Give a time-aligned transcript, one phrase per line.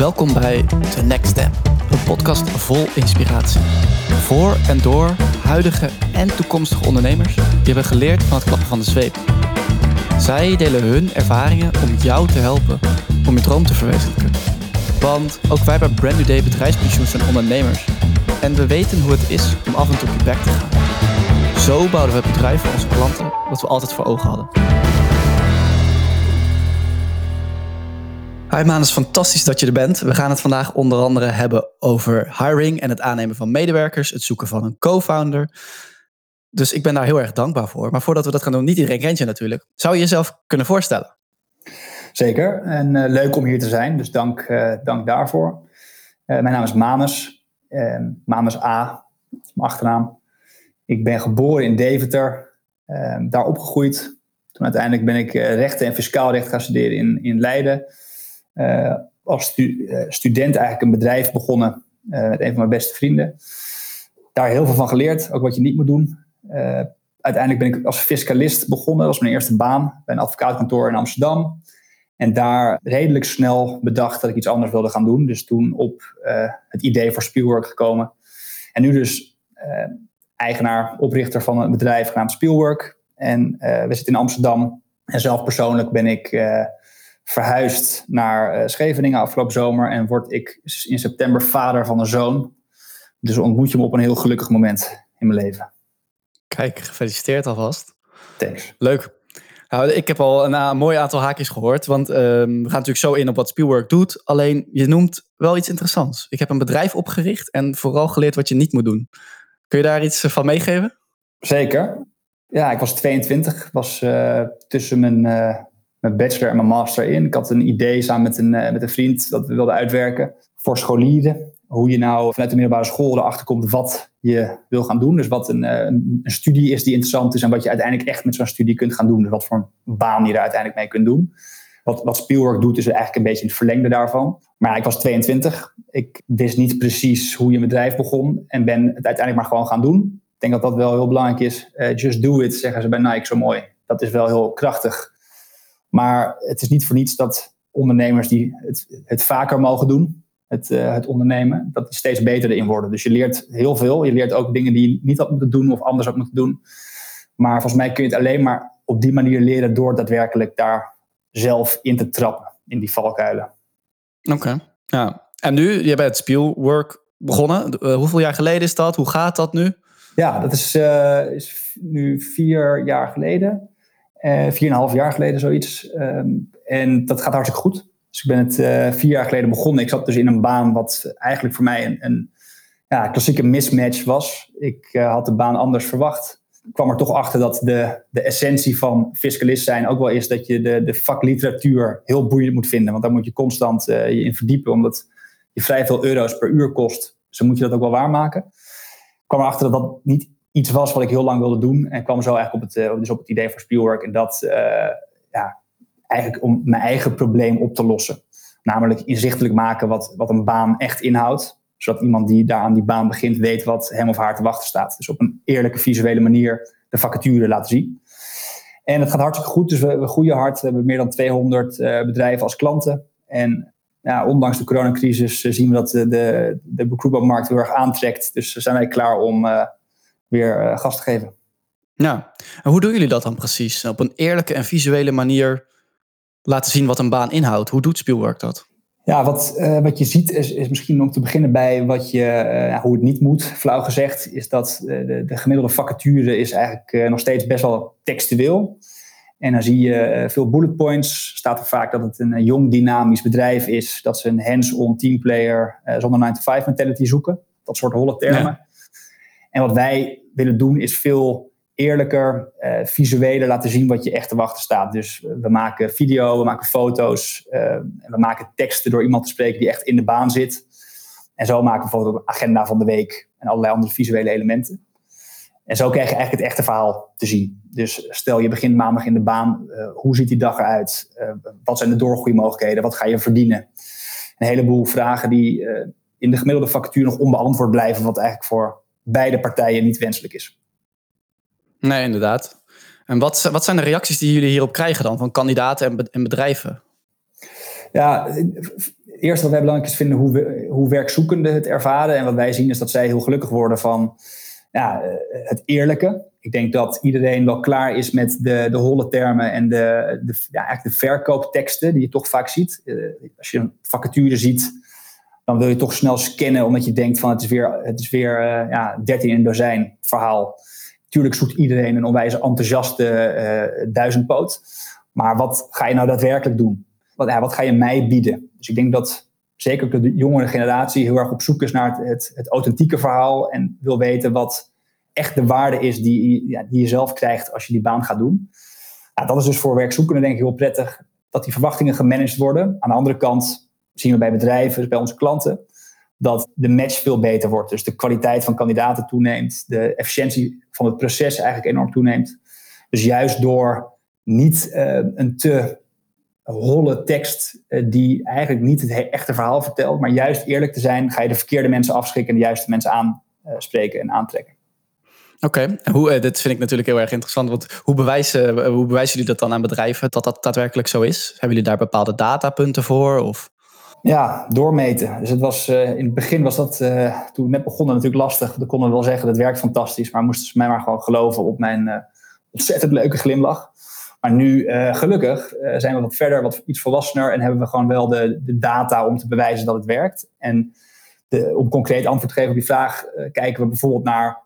[0.00, 1.50] Welkom bij The Next Step,
[1.90, 3.60] een podcast vol inspiratie.
[4.22, 5.10] Voor en door
[5.42, 9.16] huidige en toekomstige ondernemers die hebben geleerd van het klappen van de zweep.
[10.18, 12.78] Zij delen hun ervaringen om jou te helpen
[13.26, 14.30] om je droom te verwezenlijken.
[15.00, 17.84] Want ook wij bij Brand New Day Bedrijfspensioen zijn ondernemers.
[18.40, 20.68] En we weten hoe het is om af en toe op je bek te gaan.
[21.58, 24.79] Zo bouwden we bedrijf voor onze klanten wat we altijd voor ogen hadden.
[28.56, 30.00] Hi Manus, fantastisch dat je er bent.
[30.00, 34.22] We gaan het vandaag onder andere hebben over hiring en het aannemen van medewerkers, het
[34.22, 35.50] zoeken van een co-founder.
[36.50, 37.90] Dus ik ben daar heel erg dankbaar voor.
[37.90, 39.66] Maar voordat we dat gaan doen, niet iedereen kent je natuurlijk.
[39.74, 41.16] Zou je jezelf kunnen voorstellen?
[42.12, 45.60] Zeker, en uh, leuk om hier te zijn, dus dank, uh, dank daarvoor.
[46.26, 47.44] Uh, mijn naam is Manus,
[48.24, 50.20] Manus A, mijn achternaam.
[50.84, 52.58] Ik ben geboren in Deventer,
[53.28, 54.18] daar opgegroeid.
[54.52, 57.84] Toen uiteindelijk ben ik rechten en fiscaal recht gaan studeren in, in Leiden.
[59.22, 63.36] Als stu student eigenlijk een bedrijf begonnen met een van mijn beste vrienden.
[64.32, 66.18] Daar heel veel van geleerd, ook wat je niet moet doen.
[67.20, 70.94] uiteindelijk ben ik als fiscalist begonnen, dat was mijn eerste baan bij een advocaatkantoor in
[70.94, 71.62] Amsterdam.
[72.16, 75.26] En daar redelijk snel bedacht dat ik iets anders wilde gaan doen.
[75.26, 76.02] Dus toen op
[76.68, 78.12] het idee voor Spielwork gekomen.
[78.72, 79.38] En nu dus
[80.36, 82.98] eigenaar, oprichter van een bedrijf genaamd Spielwork.
[83.14, 84.82] En we zitten in Amsterdam.
[85.04, 86.30] En zelf persoonlijk ben ik
[87.30, 89.90] verhuisd naar Scheveningen afgelopen zomer.
[89.90, 92.54] En word ik in september vader van een zoon.
[93.20, 95.72] Dus ontmoet je me op een heel gelukkig moment in mijn leven.
[96.48, 97.94] Kijk, gefeliciteerd alvast.
[98.36, 98.74] Thanks.
[98.78, 99.18] Leuk.
[99.68, 101.86] Nou, ik heb al een, een mooi aantal haakjes gehoord.
[101.86, 104.24] Want um, we gaan natuurlijk zo in op wat Spielwork doet.
[104.24, 106.26] Alleen je noemt wel iets interessants.
[106.28, 109.08] Ik heb een bedrijf opgericht en vooral geleerd wat je niet moet doen.
[109.68, 110.98] Kun je daar iets van meegeven?
[111.38, 112.06] Zeker.
[112.46, 113.68] Ja, ik was 22.
[113.72, 115.26] was uh, tussen mijn,
[116.00, 117.26] mijn bachelor en mijn master in.
[117.26, 120.34] Ik had een idee samen met een, uh, met een vriend dat we wilden uitwerken
[120.56, 124.98] voor scholieren hoe je nou vanuit de middelbare school erachter komt wat je wil gaan
[124.98, 125.16] doen.
[125.16, 128.24] Dus wat een, een, een, studie is die interessant is en wat je uiteindelijk echt
[128.24, 129.22] met zo'n studie kunt gaan doen.
[129.22, 131.32] Dus wat voor een baan je er uiteindelijk mee kunt doen.
[131.84, 132.24] Wat, wat
[132.60, 134.42] doet is eigenlijk een beetje het verlengde daarvan.
[134.58, 135.74] Maar ik was 22.
[135.90, 139.82] Ik wist niet precies hoe je bedrijf begon en ben het uiteindelijk maar gewoon gaan
[139.82, 140.22] doen.
[140.34, 141.70] Ik denk dat dat wel heel belangrijk is.
[141.76, 143.62] Uh, just do it, zeggen ze bij Nike zo mooi.
[143.86, 145.09] Dat is wel heel krachtig.
[145.90, 150.70] Maar het is niet voor niets dat ondernemers die het, het vaker mogen doen, het,
[150.70, 152.90] uh, het ondernemen, dat die steeds beter erin worden.
[152.90, 154.04] Dus je leert heel veel.
[154.04, 156.60] Je leert ook dingen die je niet had moeten doen of anders had moeten doen.
[157.34, 160.94] Maar volgens mij kun je het alleen maar op die manier leren door daadwerkelijk daar
[161.30, 163.50] zelf in te trappen, in die valkuilen.
[164.32, 165.28] Oké, ja.
[165.40, 167.76] En nu, je bent het Spielwork begonnen.
[167.80, 168.96] Uh, hoeveel jaar geleden is dat?
[168.96, 169.72] Hoe gaat dat nu?
[170.14, 173.69] Ja, dat is, uh, is nu vier jaar geleden.
[174.20, 175.94] Vier en een half jaar geleden zoiets.
[175.94, 177.88] Um, en dat gaat hartstikke goed.
[178.10, 179.82] Dus ik ben het uh, vier jaar geleden begonnen.
[179.82, 182.30] Ik zat dus in een baan wat eigenlijk voor mij een, een
[182.88, 184.50] ja, klassieke mismatch was.
[184.58, 186.42] Ik uh, had de baan anders verwacht.
[186.62, 190.28] Ik kwam er toch achter dat de, de essentie van fiscalist zijn ook wel is
[190.28, 192.90] dat je de, de vakliteratuur heel boeiend moet vinden.
[192.90, 195.04] Want daar moet je constant je in verdiepen, omdat
[195.52, 197.18] je vrij veel euro's per uur kost.
[197.28, 198.44] Dus dan moet je dat ook wel waarmaken.
[198.46, 201.86] Ik kwam erachter dat dat niet iets was wat ik heel lang wilde doen.
[201.86, 204.02] En kwam zo eigenlijk op het, dus op het idee voor Spielwork.
[204.02, 204.38] En dat
[205.30, 205.58] ja,
[206.06, 208.22] eigenlijk om mijn eigen probleem op te lossen.
[208.62, 211.58] Namelijk inzichtelijk maken wat, wat een baan echt inhoudt.
[211.76, 214.66] Zodat iemand die daar aan die baan begint weet wat hem of haar te wachten
[214.66, 214.96] staat.
[214.96, 218.02] Dus op een eerlijke visuele manier de vacature laten zien.
[218.84, 220.60] En het gaat hartstikke goed, dus we, we groeien hard.
[220.60, 223.04] We hebben meer dan 200 uh, bedrijven als klanten.
[223.26, 226.86] En ja, ondanks de coronacrisis zien we dat de, de, de
[227.48, 228.34] heel erg aantrekt.
[228.34, 229.46] Dus zijn wij klaar om
[230.30, 231.34] weer gas te geven.
[231.94, 232.32] Ja,
[232.62, 233.84] en hoe doen jullie dat dan precies?
[233.84, 235.66] Op een eerlijke en visuele manier
[236.42, 237.70] laten zien wat een baan inhoudt.
[237.70, 238.68] Hoe doet Spielwork dat?
[239.04, 242.68] Ja, wat, uh, wat je ziet is, is misschien om te beginnen bij wat je,
[242.70, 247.08] uh, hoe het niet moet, flauw gezegd, is dat de, de gemiddelde vacature is eigenlijk
[247.10, 248.78] nog steeds best wel textueel.
[249.38, 251.32] En dan zie je veel bullet points.
[251.36, 255.80] Staat er vaak dat het een jong dynamisch bedrijf is, dat ze een hands-on teamplayer
[255.98, 257.38] zonder 9-to-5 mentality zoeken.
[257.64, 258.42] Dat soort holle termen.
[258.42, 258.66] Ja.
[259.50, 261.50] En wat wij willen doen is veel
[261.80, 264.92] eerlijker, uh, visueler laten zien wat je echt te wachten staat.
[264.92, 269.30] Dus we maken video, we maken foto's, uh, en we maken teksten door iemand te
[269.30, 270.66] spreken die echt in de baan zit.
[271.34, 274.84] En zo maken we bijvoorbeeld een agenda van de week en allerlei andere visuele elementen.
[275.64, 277.60] En zo krijg je eigenlijk het echte verhaal te zien.
[277.70, 281.18] Dus stel je begint maandag in de baan, uh, hoe ziet die dag eruit?
[281.64, 282.82] wat zijn de doorgroeimogelijkheden?
[282.82, 283.68] Wat ga je verdienen?
[284.38, 285.66] Een heleboel vragen die
[286.18, 290.58] in de gemiddelde vacature nog onbeantwoord blijven, wat eigenlijk voor beide partijen niet wenselijk is.
[291.80, 292.62] Nee, inderdaad.
[293.06, 296.82] En wat, wat zijn de reacties die jullie hierop krijgen dan van kandidaten en, bedrijven?
[297.92, 298.28] Ja,
[299.18, 302.16] eerste wat wij belangrijk is vinden hoe, we, hoe werkzoekenden het ervaren.
[302.16, 304.16] En wat wij zien is dat zij heel gelukkig worden van
[304.72, 305.02] ja,
[305.44, 306.28] het eerlijke.
[306.40, 310.34] Ik denk dat iedereen wel klaar is met de, de holle termen en de, de,
[310.50, 312.82] ja, eigenlijk de verkoopteksten die je toch vaak ziet.
[313.36, 314.79] als je een vacature ziet,
[315.44, 318.10] dan wil je toch snel scannen omdat je denkt van het is weer, het is
[318.10, 320.58] weer uh, ja, 13 in een dozijn verhaal.
[321.08, 323.34] Tuurlijk zoekt iedereen een onwijs enthousiaste
[323.84, 324.62] uh, duizendpoot.
[325.12, 326.86] Maar wat ga je nou daadwerkelijk doen?
[327.16, 328.50] Wat, wat ga je mij bieden?
[328.58, 332.08] Dus ik denk dat zeker de jongere generatie heel erg op zoek is naar het,
[332.08, 334.72] het, het authentieke verhaal en wil weten wat
[335.12, 338.18] echt de waarde is die, ja, die je zelf krijgt als je die baan gaat
[338.18, 338.50] doen.
[339.14, 342.76] Ja, dat is dus voor werkzoekenden denk ik heel prettig dat die verwachtingen gemanaged worden.
[342.78, 343.69] Aan de andere kant
[344.00, 345.60] zien we bij bedrijven, bij onze klanten,
[346.16, 347.70] dat de match veel beter wordt.
[347.70, 352.38] Dus de kwaliteit van kandidaten toeneemt, de efficiëntie van het proces eigenlijk enorm toeneemt.
[352.90, 353.92] Dus juist door
[354.22, 355.78] niet uh, een te
[356.42, 361.10] holle tekst uh, die eigenlijk niet het echte verhaal vertelt, maar juist eerlijk te zijn,
[361.10, 364.54] ga je de verkeerde mensen afschrikken en de juiste mensen aanspreken en aantrekken.
[365.40, 366.14] Oké, okay.
[366.14, 367.48] Uh, dit vind ik natuurlijk heel erg interessant.
[367.48, 371.28] Want hoe bewijzen, hoe bewijzen jullie dat dan aan bedrijven dat dat daadwerkelijk zo is?
[371.30, 373.18] Hebben jullie daar bepaalde datapunten voor?
[373.18, 373.50] Of?
[374.02, 375.20] Ja, doormeten.
[375.20, 378.22] Dus het was, uh, in het begin was dat, uh, toen we net begonnen, natuurlijk
[378.22, 378.54] lastig.
[378.54, 380.10] Dan konden we wel zeggen, dat werkt fantastisch.
[380.10, 381.96] Maar moesten ze mij maar gewoon geloven op mijn uh,
[382.50, 383.70] ontzettend leuke glimlach.
[384.20, 387.32] Maar nu, gelukkig, zijn we wat verder, wat iets volwassener.
[387.32, 390.28] En hebben we gewoon wel de, de data om te bewijzen dat het werkt.
[390.38, 390.72] En
[391.28, 394.42] de, om concreet antwoord te geven op die vraag, kijken we bijvoorbeeld naar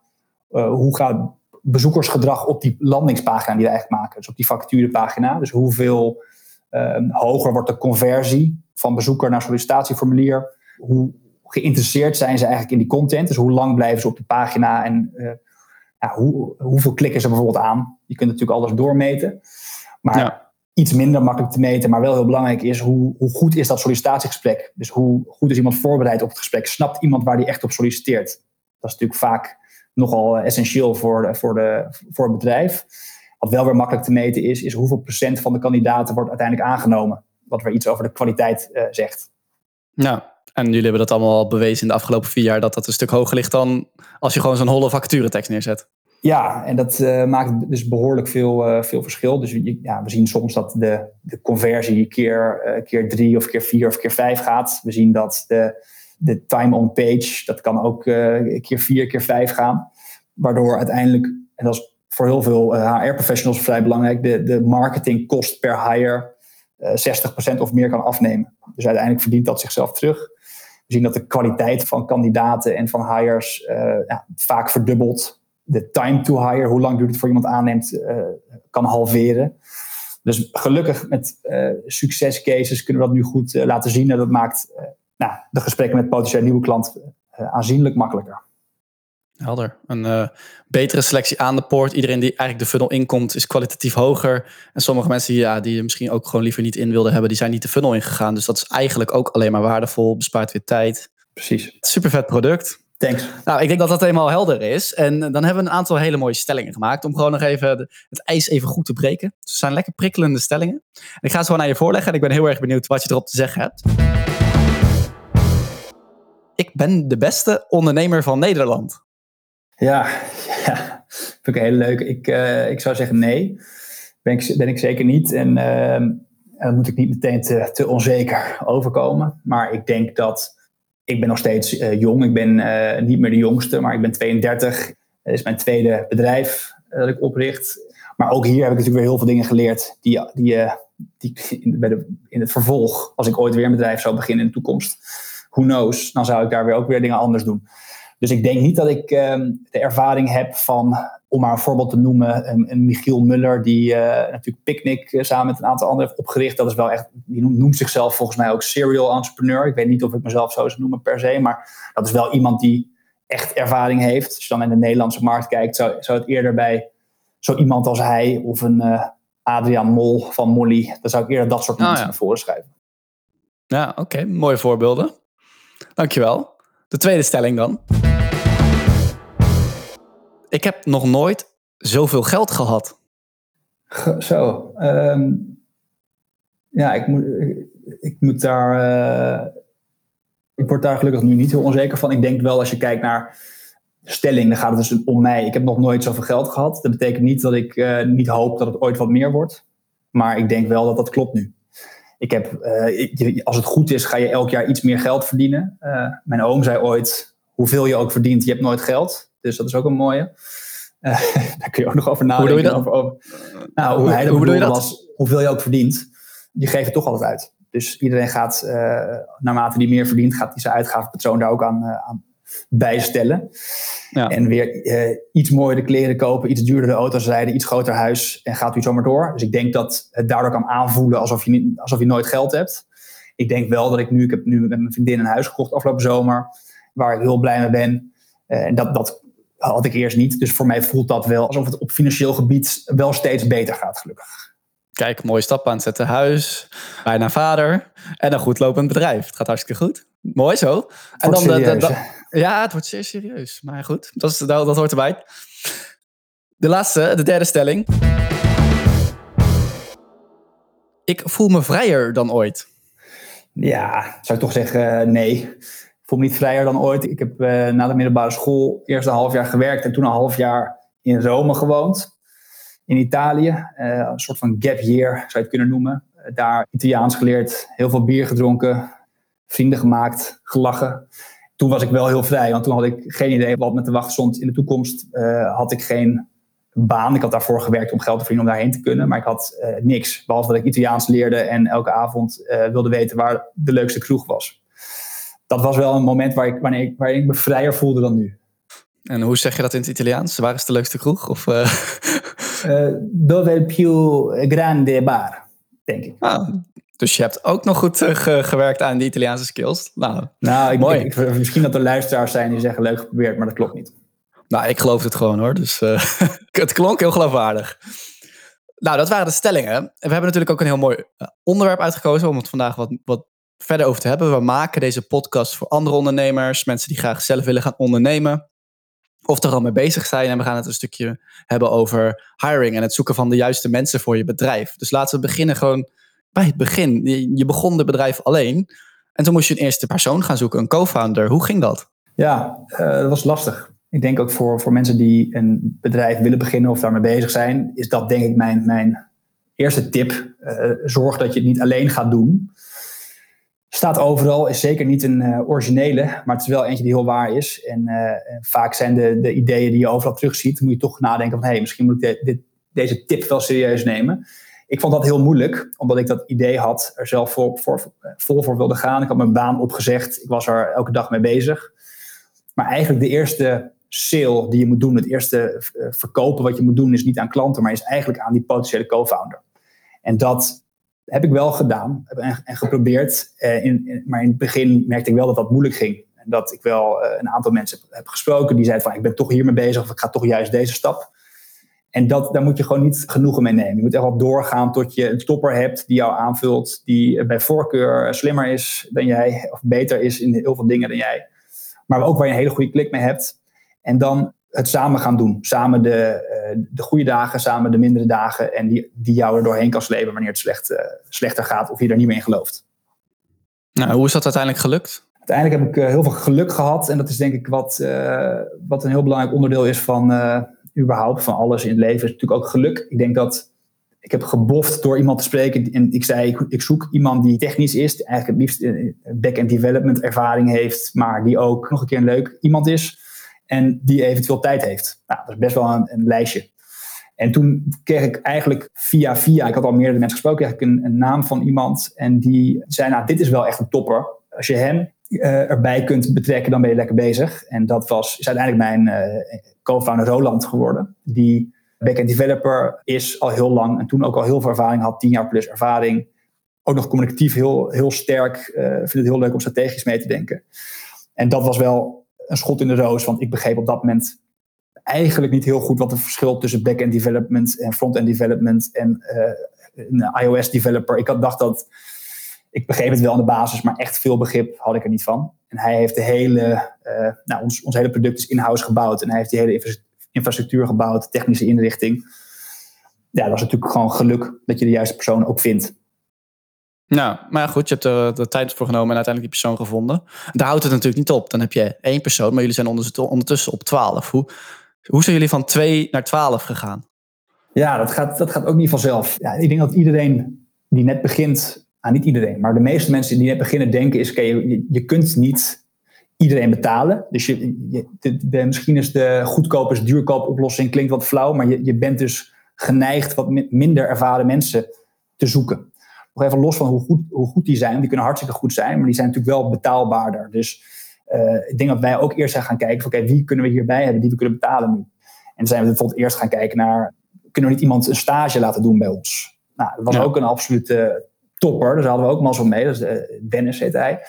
[0.49, 1.31] hoe gaat
[1.61, 4.19] bezoekersgedrag op die landingspagina die we eigenlijk maken.
[4.19, 5.39] Dus op die vacaturepagina.
[5.39, 6.23] Dus hoeveel
[7.09, 10.57] hoger wordt de conversie van bezoeker naar sollicitatieformulier.
[10.77, 11.13] Hoe
[11.43, 13.27] geïnteresseerd zijn ze eigenlijk in die content?
[13.27, 15.31] Dus hoe lang blijven ze op de pagina en uh,
[15.99, 17.97] ja, hoe, hoeveel klikken ze bijvoorbeeld aan?
[18.05, 19.41] Je kunt natuurlijk alles doormeten.
[20.01, 23.67] Maar iets minder makkelijk te meten, maar wel heel belangrijk is hoe, hoe goed is
[23.67, 24.71] dat sollicitatiegesprek?
[24.75, 26.65] Dus hoe goed is iemand voorbereid op het gesprek?
[26.65, 28.27] Snapt iemand waar die echt op solliciteert?
[28.79, 29.57] Dat is natuurlijk vaak
[29.93, 32.85] nogal essentieel voor, de, voor, de, voor het bedrijf.
[33.39, 36.69] Wat wel weer makkelijk te meten is, is hoeveel procent van de kandidaten wordt uiteindelijk
[36.69, 39.29] aangenomen wat weer iets over de kwaliteit uh, zegt.
[39.93, 40.19] Nou,
[40.53, 42.93] en jullie hebben dat allemaal al bewezen in de afgelopen vier jaar dat dat een
[42.93, 43.87] stuk hoger ligt dan
[44.19, 45.89] als je gewoon zo'n holle vacaturetekst neerzet.
[46.21, 49.39] Ja, en dat uh, maakt dus behoorlijk veel, uh, veel verschil.
[49.39, 49.51] Dus
[49.81, 53.87] ja, we zien soms dat de, de conversie keer, uh, keer drie of keer vier
[53.87, 54.79] of keer vijf gaat.
[54.83, 55.85] We zien dat de,
[56.17, 58.03] de time on page, dat kan ook
[58.61, 59.89] keer vier, keer vijf gaan.
[60.33, 61.25] Waardoor uiteindelijk,
[61.55, 66.34] en dat is voor heel veel HR-professionals vrij belangrijk, de, de marketingkost per hire
[66.79, 68.55] 60% of meer kan afnemen.
[68.75, 70.17] Dus uiteindelijk verdient dat zichzelf terug.
[70.87, 73.75] We zien dat de kwaliteit van kandidaten en van hires uh,
[74.07, 75.41] ja, vaak verdubbelt.
[75.63, 78.17] De time to hire, hoe lang duurt het voor iemand aanneemt, uh,
[78.69, 79.57] kan halveren.
[80.23, 81.39] Dus gelukkig met
[81.85, 84.11] succescases kunnen we dat nu goed laten zien.
[84.11, 84.71] En dat maakt
[85.17, 88.44] nou, de gesprekken met potentiële nieuwe klanten aanzienlijk makkelijker.
[89.37, 89.77] Helder.
[89.85, 90.27] Een uh,
[90.67, 91.93] betere selectie aan de poort.
[91.93, 94.51] Iedereen die eigenlijk de funnel inkomt is kwalitatief hoger.
[94.73, 97.51] En sommige mensen ja, die misschien ook gewoon liever niet in wilden hebben, die zijn
[97.51, 98.35] niet de funnel ingegaan.
[98.35, 100.17] Dus dat is eigenlijk ook alleen maar waardevol.
[100.17, 101.11] Bespaart weer tijd.
[101.33, 101.77] Precies.
[101.79, 102.83] Super vet product.
[102.97, 103.23] Thanks.
[103.43, 104.93] Nou, ik denk dat dat helemaal helder is.
[104.93, 107.05] En dan hebben we een aantal hele mooie stellingen gemaakt.
[107.05, 107.69] Om gewoon nog even
[108.09, 109.29] het ijs even goed te breken.
[109.39, 110.83] Dus het zijn lekker prikkelende stellingen.
[110.93, 112.09] En ik ga ze gewoon aan je voorleggen.
[112.09, 113.83] En ik ben heel erg benieuwd wat je erop te zeggen hebt.
[116.55, 119.04] Ik ben de beste ondernemer van Nederland.
[119.75, 120.07] Ja,
[120.65, 121.05] ja,
[121.41, 121.99] vind ik heel leuk.
[121.99, 123.59] Ik, uh, ik zou zeggen nee.
[124.21, 125.33] Ben ik, ben ik zeker niet.
[125.33, 125.57] En
[126.59, 127.41] uh, moet ik niet meteen
[127.73, 129.41] te, onzeker overkomen.
[129.43, 130.55] Maar ik denk dat
[131.03, 132.23] ik ben nog steeds uh, jong.
[132.23, 134.93] Ik ben uh, niet meer de jongste, maar ik ben 32.
[135.23, 137.93] Dat is mijn tweede bedrijf dat ik opricht.
[138.17, 140.71] Maar ook hier heb ik natuurlijk weer heel veel dingen geleerd die, die,
[141.17, 144.51] die in, de, in het vervolg, als ik ooit weer een bedrijf zou beginnen in
[144.51, 144.97] de toekomst,
[145.49, 147.67] who knows, dan zou ik daar weer ook weer dingen anders doen.
[148.17, 151.89] Dus ik denk niet dat ik ehm, de ervaring heb van, om maar een voorbeeld
[151.89, 155.87] te noemen, een, een Michiel Muller, die uh, natuurlijk Picnic uh, samen met een aantal
[155.87, 156.57] anderen heeft opgericht.
[156.57, 159.67] Dat is wel echt, die noemt, zichzelf volgens mij ook serial entrepreneur.
[159.67, 162.33] Ik weet niet of ik mezelf zo zou noemen per se, maar dat is wel
[162.33, 162.93] iemand die
[163.27, 164.35] echt ervaring heeft.
[164.35, 166.89] Als je dan in de Nederlandse markt kijkt, zou, zou het eerder bij
[167.39, 169.05] zo iemand als hij of een uh,
[169.43, 172.73] Adriaan Mol van Molly, dan zou ik eerder dat soort oh, mensen naar voren schrijven.
[173.67, 174.25] Ja, oké.
[174.25, 175.11] Mooie voorbeelden.
[175.93, 176.54] Dankjewel.
[176.95, 177.79] De tweede stelling dan.
[180.49, 182.99] Ik heb nog nooit zoveel geld gehad.
[184.19, 184.71] Zo.
[184.79, 185.57] Um,
[186.69, 187.23] ja, ik moet,
[187.99, 188.75] ik, moet daar.
[189.41, 189.45] Uh,
[190.55, 192.11] ik word daar gelukkig nu niet heel onzeker van.
[192.11, 193.37] Ik denk wel, als je kijkt naar
[194.03, 195.45] stelling, dan gaat het dus om mij.
[195.45, 196.79] Ik heb nog nooit zoveel geld gehad.
[196.81, 199.65] Dat betekent niet dat ik uh, niet hoop dat het ooit wat meer wordt.
[200.09, 201.54] Maar ik denk wel dat dat klopt nu.
[202.17, 205.77] Ik heb, uh, als het goed is, ga je elk jaar iets meer geld verdienen.
[205.81, 209.31] Uh, mijn oom zei ooit, hoeveel je ook verdient, je hebt nooit geld.
[209.41, 210.33] Dus dat is ook een mooie.
[211.01, 211.19] Uh,
[211.59, 212.53] daar kun je ook nog over nadenken.
[212.53, 212.87] Hoe doe je dat?
[212.87, 213.17] Over, over,
[213.73, 214.69] nou, hoe, hij hoe dat?
[214.69, 216.09] was, hoeveel je ook verdient,
[216.51, 217.53] je geeft het toch altijd uit.
[217.69, 218.61] Dus iedereen gaat,
[219.39, 222.23] naarmate die meer verdient, gaat die zijn uitgavenpatroon daar ook aan, aan
[222.69, 223.49] bijstellen.
[224.09, 224.29] Ja.
[224.29, 228.55] En weer uh, iets mooiere kleren kopen, iets duurdere auto's rijden, iets groter huis en
[228.55, 229.31] gaat u zomaar door.
[229.33, 232.51] Dus ik denk dat het daardoor kan aanvoelen alsof je, niet, alsof je nooit geld
[232.51, 232.87] hebt.
[233.35, 235.71] Ik denk wel dat ik nu, ik heb nu met mijn vriendin een huis gekocht
[235.71, 236.47] afgelopen zomer,
[236.93, 238.13] waar ik heel blij mee ben.
[238.47, 239.23] Uh, en dat, dat
[239.57, 240.39] had ik eerst niet.
[240.39, 243.99] Dus voor mij voelt dat wel alsof het op financieel gebied wel steeds beter gaat,
[243.99, 244.54] gelukkig.
[244.95, 246.05] Kijk, mooie stap aan het zetten.
[246.05, 246.67] Huis,
[247.03, 249.25] bijna vader en een goed lopend bedrijf.
[249.25, 250.07] Het gaat hartstikke goed.
[250.21, 250.89] Mooi zo.
[251.17, 251.95] En dan de, de,
[252.29, 253.61] ja, het wordt zeer serieus.
[253.61, 255.23] Maar goed, dat, is, dat, dat hoort erbij.
[256.57, 257.85] De laatste, de derde stelling.
[261.03, 262.67] Ik voel me vrijer dan ooit.
[263.53, 265.41] Ja, zou ik toch zeggen eh, nee.
[265.41, 267.03] Ik voel me niet vrijer dan ooit.
[267.03, 270.11] Ik heb uh, na de middelbare school eerst een half jaar gewerkt en toen een
[270.11, 272.14] half jaar in Rome gewoond.
[272.85, 273.65] In Italië.
[273.77, 276.03] Uh, een soort van gap year zou je het kunnen noemen.
[276.33, 278.91] daar Italiaans geleerd, heel veel bier gedronken,
[279.47, 281.07] vrienden gemaakt, gelachen
[281.55, 283.91] toen was ik wel heel vrij, want toen had ik geen idee wat met de
[283.91, 285.07] wacht stond in de toekomst.
[285.11, 286.27] Uh, had ik geen
[286.73, 287.15] baan.
[287.15, 289.65] Ik had daarvoor gewerkt om geld te verdienen om daarheen te kunnen, maar ik had
[289.81, 290.25] niks.
[290.25, 294.63] Behalve dat ik Italiaans leerde en elke avond wilde weten waar de leukste kroeg was.
[295.47, 298.37] Dat was wel een moment waar ik, wanneer ik, ik me vrijer voelde dan nu.
[299.03, 300.37] En hoe zeg je dat in het Italiaans?
[300.37, 301.29] Waar is de leukste kroeg?
[301.29, 301.45] Of,
[303.01, 305.47] dove più grande bar,
[305.83, 306.15] denk ik.
[306.19, 306.49] Ah,
[306.95, 308.09] dus je hebt ook nog goed uh,
[308.43, 309.91] gewerkt aan die Italiaanse skills.
[309.93, 310.99] Nou, nou ik, mooi.
[310.99, 313.93] Ik, misschien dat er luisteraars zijn die zeggen leuk geprobeerd, maar dat klopt niet.
[314.47, 315.53] Nou, ik geloof het gewoon hoor.
[315.53, 316.03] Dus uh,
[316.51, 317.77] het klonk heel geloofwaardig.
[318.75, 319.73] Nou, dat waren de stellingen.
[319.73, 322.97] En we hebben natuurlijk ook een heel mooi eh, onderwerp uitgekozen om het vandaag wat,
[323.05, 323.25] wat
[323.57, 324.31] verder over te hebben.
[324.31, 328.49] We maken deze podcast voor andere ondernemers, mensen die graag zelf willen gaan ondernemen.
[329.25, 330.29] Of er al mee bezig zijn.
[330.29, 333.69] En we gaan het een stukje hebben over hiring en het zoeken van de juiste
[333.69, 334.75] mensen voor je bedrijf.
[334.77, 335.89] Dus laten we beginnen gewoon
[336.31, 337.01] bij het begin.
[337.35, 338.69] Je begon het bedrijf alleen.
[339.13, 341.27] En toen moest je een eerste persoon gaan zoeken, een co-founder.
[341.27, 341.89] Hoe ging dat?
[342.15, 343.73] Ja, uh, dat was lastig.
[343.89, 347.71] Ik denk ook voor, voor mensen die een bedrijf willen beginnen of daarmee bezig zijn,
[347.73, 349.07] is dat denk ik mijn, mijn
[349.55, 350.33] eerste tip.
[350.41, 352.51] Uh, zorg dat je het niet alleen gaat doen.
[353.69, 357.05] Staat overal, is zeker niet een uh, originele, maar het is wel eentje die heel
[357.05, 357.63] waar is.
[357.63, 357.89] En
[358.41, 361.51] vaak zijn de, de ideeën die je overal terugziet, moet je toch nadenken van hé,
[361.51, 362.37] hey, misschien moet ik
[362.73, 364.27] deze tip wel serieus nemen.
[364.67, 368.43] Ik vond dat heel moeilijk, omdat ik dat idee had, er zelf voor, voor, vol
[368.43, 369.01] voor wilde gaan.
[369.01, 371.71] Ik had mijn baan opgezegd, ik was er elke dag mee bezig.
[372.53, 376.63] Maar eigenlijk de eerste sale die je moet doen, het eerste eh, verkopen wat je
[376.63, 379.41] moet doen, is niet aan klanten, maar is eigenlijk aan die potentiële co-founder.
[380.01, 380.64] En dat
[381.05, 382.05] heb ik wel gedaan
[382.43, 383.33] en, geprobeerd.
[383.37, 386.03] Eh, in, maar in het begin merkte ik wel dat dat moeilijk ging.
[386.15, 389.15] En dat ik wel eh, een aantal mensen heb gesproken die zeiden van ik ben
[389.15, 391.13] toch hiermee bezig of ik ga toch juist deze stap.
[391.89, 393.75] En dat, daar moet je gewoon niet genoegen mee nemen.
[393.75, 397.39] Je moet echt wel doorgaan tot je een topper hebt die jou aanvult, die bij
[397.39, 401.27] voorkeur slimmer is dan jij, of beter is in heel veel dingen dan jij.
[401.85, 403.41] Maar ook waar je een hele goede klik mee hebt.
[403.81, 405.37] En dan het samen gaan doen.
[405.41, 408.53] Samen de, eh, de goede dagen, samen de mindere dagen.
[408.53, 410.77] En die, die jou er doorheen kan slepen wanneer het slecht, uh,
[411.09, 412.65] slechter gaat of je er niet meer in gelooft.
[413.73, 415.07] Nou, hoe is dat uiteindelijk gelukt?
[415.13, 416.89] Uiteindelijk heb ik uh, heel veel geluk gehad.
[416.89, 417.85] En dat is denk ik wat,
[418.67, 420.11] wat een heel belangrijk onderdeel is van
[420.77, 422.85] überhaupt van alles in het leven is natuurlijk ook geluk.
[422.89, 423.53] Ik denk dat
[424.05, 427.75] ik heb geboft door iemand te spreken en ik zei, ik, zoek iemand die technisch
[427.75, 431.97] is, eigenlijk het liefst eh, back-end development ervaring heeft, maar die ook nog een keer
[431.97, 432.99] een leuk iemand is
[433.45, 435.03] en die eventueel tijd heeft.
[435.07, 436.49] Nou, dat is best wel een, een lijstje.
[437.15, 440.85] En toen kreeg ik eigenlijk via via, ik had al meerdere mensen gesproken, kreeg een,
[440.85, 444.07] een naam van iemand en die zei, nou, dit is wel echt een topper.
[444.29, 447.43] Als je hem uh, erbij kunt betrekken, dan ben je lekker bezig.
[447.43, 450.95] En dat was, is uiteindelijk mijn uh, co-founder Roland geworden.
[451.03, 454.99] Die backend developer is al heel lang en toen ook al heel veel ervaring had,
[454.99, 456.07] tien jaar plus ervaring.
[456.63, 458.53] Ook nog communicatief heel, heel sterk.
[458.55, 460.43] Uh, vind het heel leuk om strategisch mee te denken.
[461.13, 464.21] En dat was wel een schot in de roos, want ik begreep op dat moment
[464.83, 469.03] eigenlijk niet heel goed wat het verschil tussen back-end development en front-end development en
[469.75, 470.97] een iOS developer.
[470.97, 471.67] Ik had dacht dat
[472.51, 475.03] ik begreep het wel aan de basis, maar echt veel begrip had ik er niet
[475.03, 475.33] van.
[475.47, 479.01] En hij heeft de hele, uh, nou, ons, ons hele product is in-house gebouwd.
[479.01, 482.05] En hij heeft die hele infrastructuur gebouwd, technische inrichting.
[483.09, 485.73] Ja, dat is natuurlijk gewoon geluk dat je de juiste persoon ook vindt.
[486.87, 490.03] Nou, maar goed, je hebt er de tijd voor genomen en uiteindelijk die persoon gevonden.
[490.31, 491.29] Daar houdt het natuurlijk niet op.
[491.29, 494.11] Dan heb je één persoon, maar jullie zijn ondertussen op twaalf.
[494.11, 494.29] Hoe,
[494.85, 496.85] hoe zijn jullie van twee naar twaalf gegaan?
[497.53, 499.15] Ja, dat gaat, dat gaat ook niet vanzelf.
[499.19, 503.17] Ja, ik denk dat iedereen die net begint aan niet iedereen, maar de meeste mensen
[503.17, 505.65] die net beginnen denken is, oké, je, kunt niet
[506.17, 507.05] iedereen betalen.
[507.09, 507.55] Dus je,
[508.45, 512.33] misschien is de goedkoop is duurkoop oplossing klinkt wat flauw, maar je, je bent dus
[512.55, 514.65] geneigd wat minder ervaren mensen
[515.15, 515.71] te zoeken.
[516.15, 518.77] Nog even los van hoe goed, hoe goed die zijn, die kunnen hartstikke goed zijn,
[518.77, 520.27] maar die zijn natuurlijk wel betaalbaarder.
[520.31, 520.63] Dus
[521.13, 523.51] uh, ik denk dat wij ook eerst zijn gaan kijken van oké, wie kunnen we
[523.51, 524.85] hierbij hebben die we kunnen betalen nu?
[525.35, 526.93] En zijn we bijvoorbeeld eerst gaan kijken naar,
[527.31, 529.37] kunnen we niet iemand een stage laten doen bij ons?
[529.55, 531.07] Nou, dat was ook een absolute
[531.37, 531.75] topper.
[531.75, 532.65] Daar hadden we ook zo mee.
[532.65, 533.99] Dat is de, Dennis heet hij.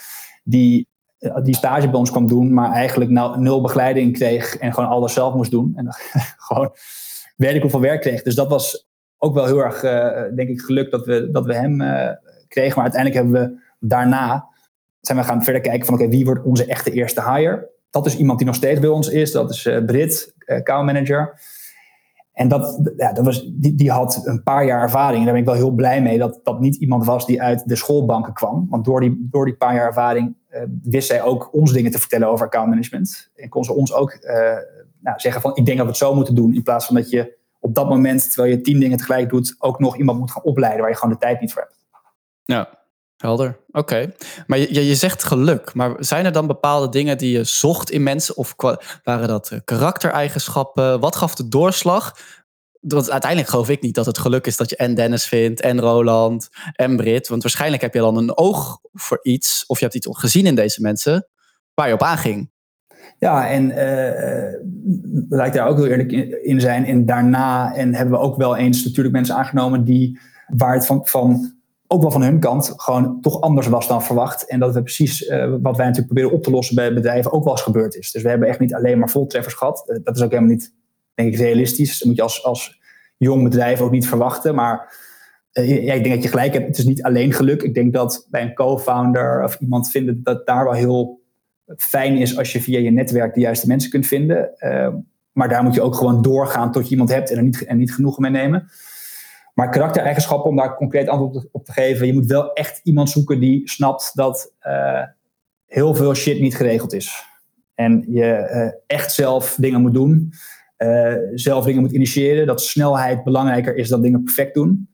[0.44, 4.74] Die, eh, die stage bij ons kwam doen, maar eigenlijk nou, nul begeleiding kreeg en
[4.74, 5.72] gewoon alles zelf moest doen.
[5.76, 5.86] En
[6.46, 6.70] gewoon
[7.36, 8.22] weet ik hoeveel werk kreeg.
[8.22, 8.86] Dus dat was
[9.26, 12.08] ook wel heel erg, uh, denk ik, geluk dat we, dat we hem uh,
[12.48, 12.74] kregen.
[12.74, 14.48] Maar uiteindelijk hebben we daarna
[15.00, 17.70] zijn we gaan verder kijken van oké, wie wordt onze echte eerste hire?
[17.90, 19.32] Dat is iemand die nog steeds bij ons is.
[19.32, 21.40] Dat is uh, Brit, account manager.
[22.32, 25.18] En dat, ja, dat was, die, die had een paar jaar ervaring.
[25.18, 27.68] En daar ben ik wel heel blij mee dat dat niet iemand was die uit
[27.68, 28.66] de schoolbanken kwam.
[28.70, 30.36] Want door die, door die paar jaar ervaring
[30.82, 33.30] wist zij ook ons dingen te vertellen over account management.
[33.34, 34.18] En kon ze ons ook
[35.00, 36.54] nou, zeggen van ik denk dat we het zo moeten doen.
[36.54, 39.78] In plaats van dat je op dat moment, terwijl je tien dingen tegelijk doet, ook
[39.78, 41.74] nog iemand moet gaan opleiden waar je gewoon de tijd niet voor hebt.
[42.44, 42.78] Ja,
[43.16, 43.58] helder.
[43.70, 44.12] Oké.
[44.46, 45.74] Maar je, je zegt geluk.
[45.74, 48.36] Maar zijn er dan bepaalde dingen die je zocht in mensen?
[48.36, 48.54] Of
[49.02, 51.00] waren dat eh, karaktereigenschappen?
[51.00, 52.18] Wat gaf de doorslag?
[52.80, 55.80] Want uiteindelijk geloof ik niet dat het geluk is dat je en Dennis vindt, en
[55.80, 57.28] Roland, en Brit.
[57.28, 60.54] Want waarschijnlijk heb je dan een oog voor iets, of je hebt iets gezien in
[60.54, 61.28] deze mensen,
[61.74, 62.50] waar je op aanging.
[63.18, 64.60] Ja, en uh,
[65.28, 66.84] laat ik daar ook heel eerlijk in zijn.
[66.84, 71.06] En daarna en hebben we ook wel eens natuurlijk mensen aangenomen die waar het van,
[71.06, 71.54] van
[71.86, 74.48] ook wel van hun kant gewoon toch anders was dan verwacht.
[74.48, 77.44] En dat we precies uh, wat wij natuurlijk proberen op te lossen bij bedrijven ook
[77.44, 78.10] wel eens gebeurd is.
[78.10, 80.00] Dus we hebben echt niet alleen maar voltreffers gehad.
[80.02, 80.72] Dat is ook helemaal niet,
[81.14, 81.98] denk ik, realistisch.
[81.98, 82.80] Dat moet je als, als
[83.16, 84.54] jong bedrijf ook niet verwachten.
[84.54, 85.04] Maar
[85.52, 86.66] ja, ik denk dat je gelijk hebt.
[86.66, 87.62] Het is niet alleen geluk.
[87.62, 91.20] Ik denk dat bij een co-founder of iemand vinden dat daar wel heel
[91.76, 94.50] fijn is als je via je netwerk de juiste mensen kunt vinden.
[95.32, 97.78] maar daar moet je ook gewoon doorgaan tot je iemand hebt en er niet, en
[97.78, 98.68] niet genoegen mee nemen.
[99.56, 103.40] Maar karaktereigenschappen, om daar concreet antwoord op te geven, je moet wel echt iemand zoeken
[103.40, 105.02] die snapt dat uh,
[105.66, 107.24] heel veel shit niet geregeld is.
[107.74, 110.32] En je uh, echt zelf dingen moet doen,
[110.78, 114.88] uh, zelf dingen moet initiëren, dat snelheid belangrijker is dan dingen perfect doen.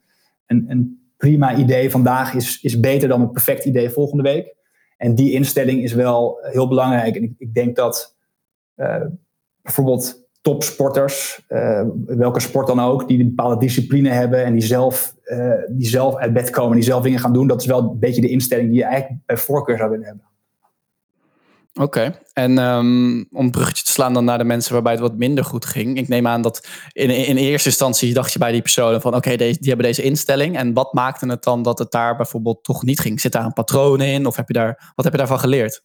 [0.46, 4.54] Een, een prima idee vandaag is, is beter dan een perfect idee volgende week.
[5.02, 7.16] En die instelling is wel heel belangrijk.
[7.16, 8.16] En ik, ik denk dat
[9.62, 15.16] bijvoorbeeld topsporters, uh, welke sport dan ook, die een bepaalde discipline hebben en die zelf,
[15.26, 17.46] uh, die zelf uit bed komen, die zelf dingen gaan doen.
[17.46, 20.24] Dat is wel een beetje de instelling die je eigenlijk bij voorkeur zou willen hebben.
[21.80, 25.16] Oké, en um, om een bruggetje te slaan dan naar de mensen waarbij het wat
[25.16, 25.96] minder goed ging.
[25.96, 29.36] Ik neem aan dat in, in eerste instantie dacht je bij die personen van oké,
[29.36, 30.56] die hebben deze instelling.
[30.56, 33.20] En wat maakte het dan dat het daar bijvoorbeeld toch niet ging?
[33.20, 35.82] Zit daar een patroon in of heb je daar, wat heb je daarvan geleerd?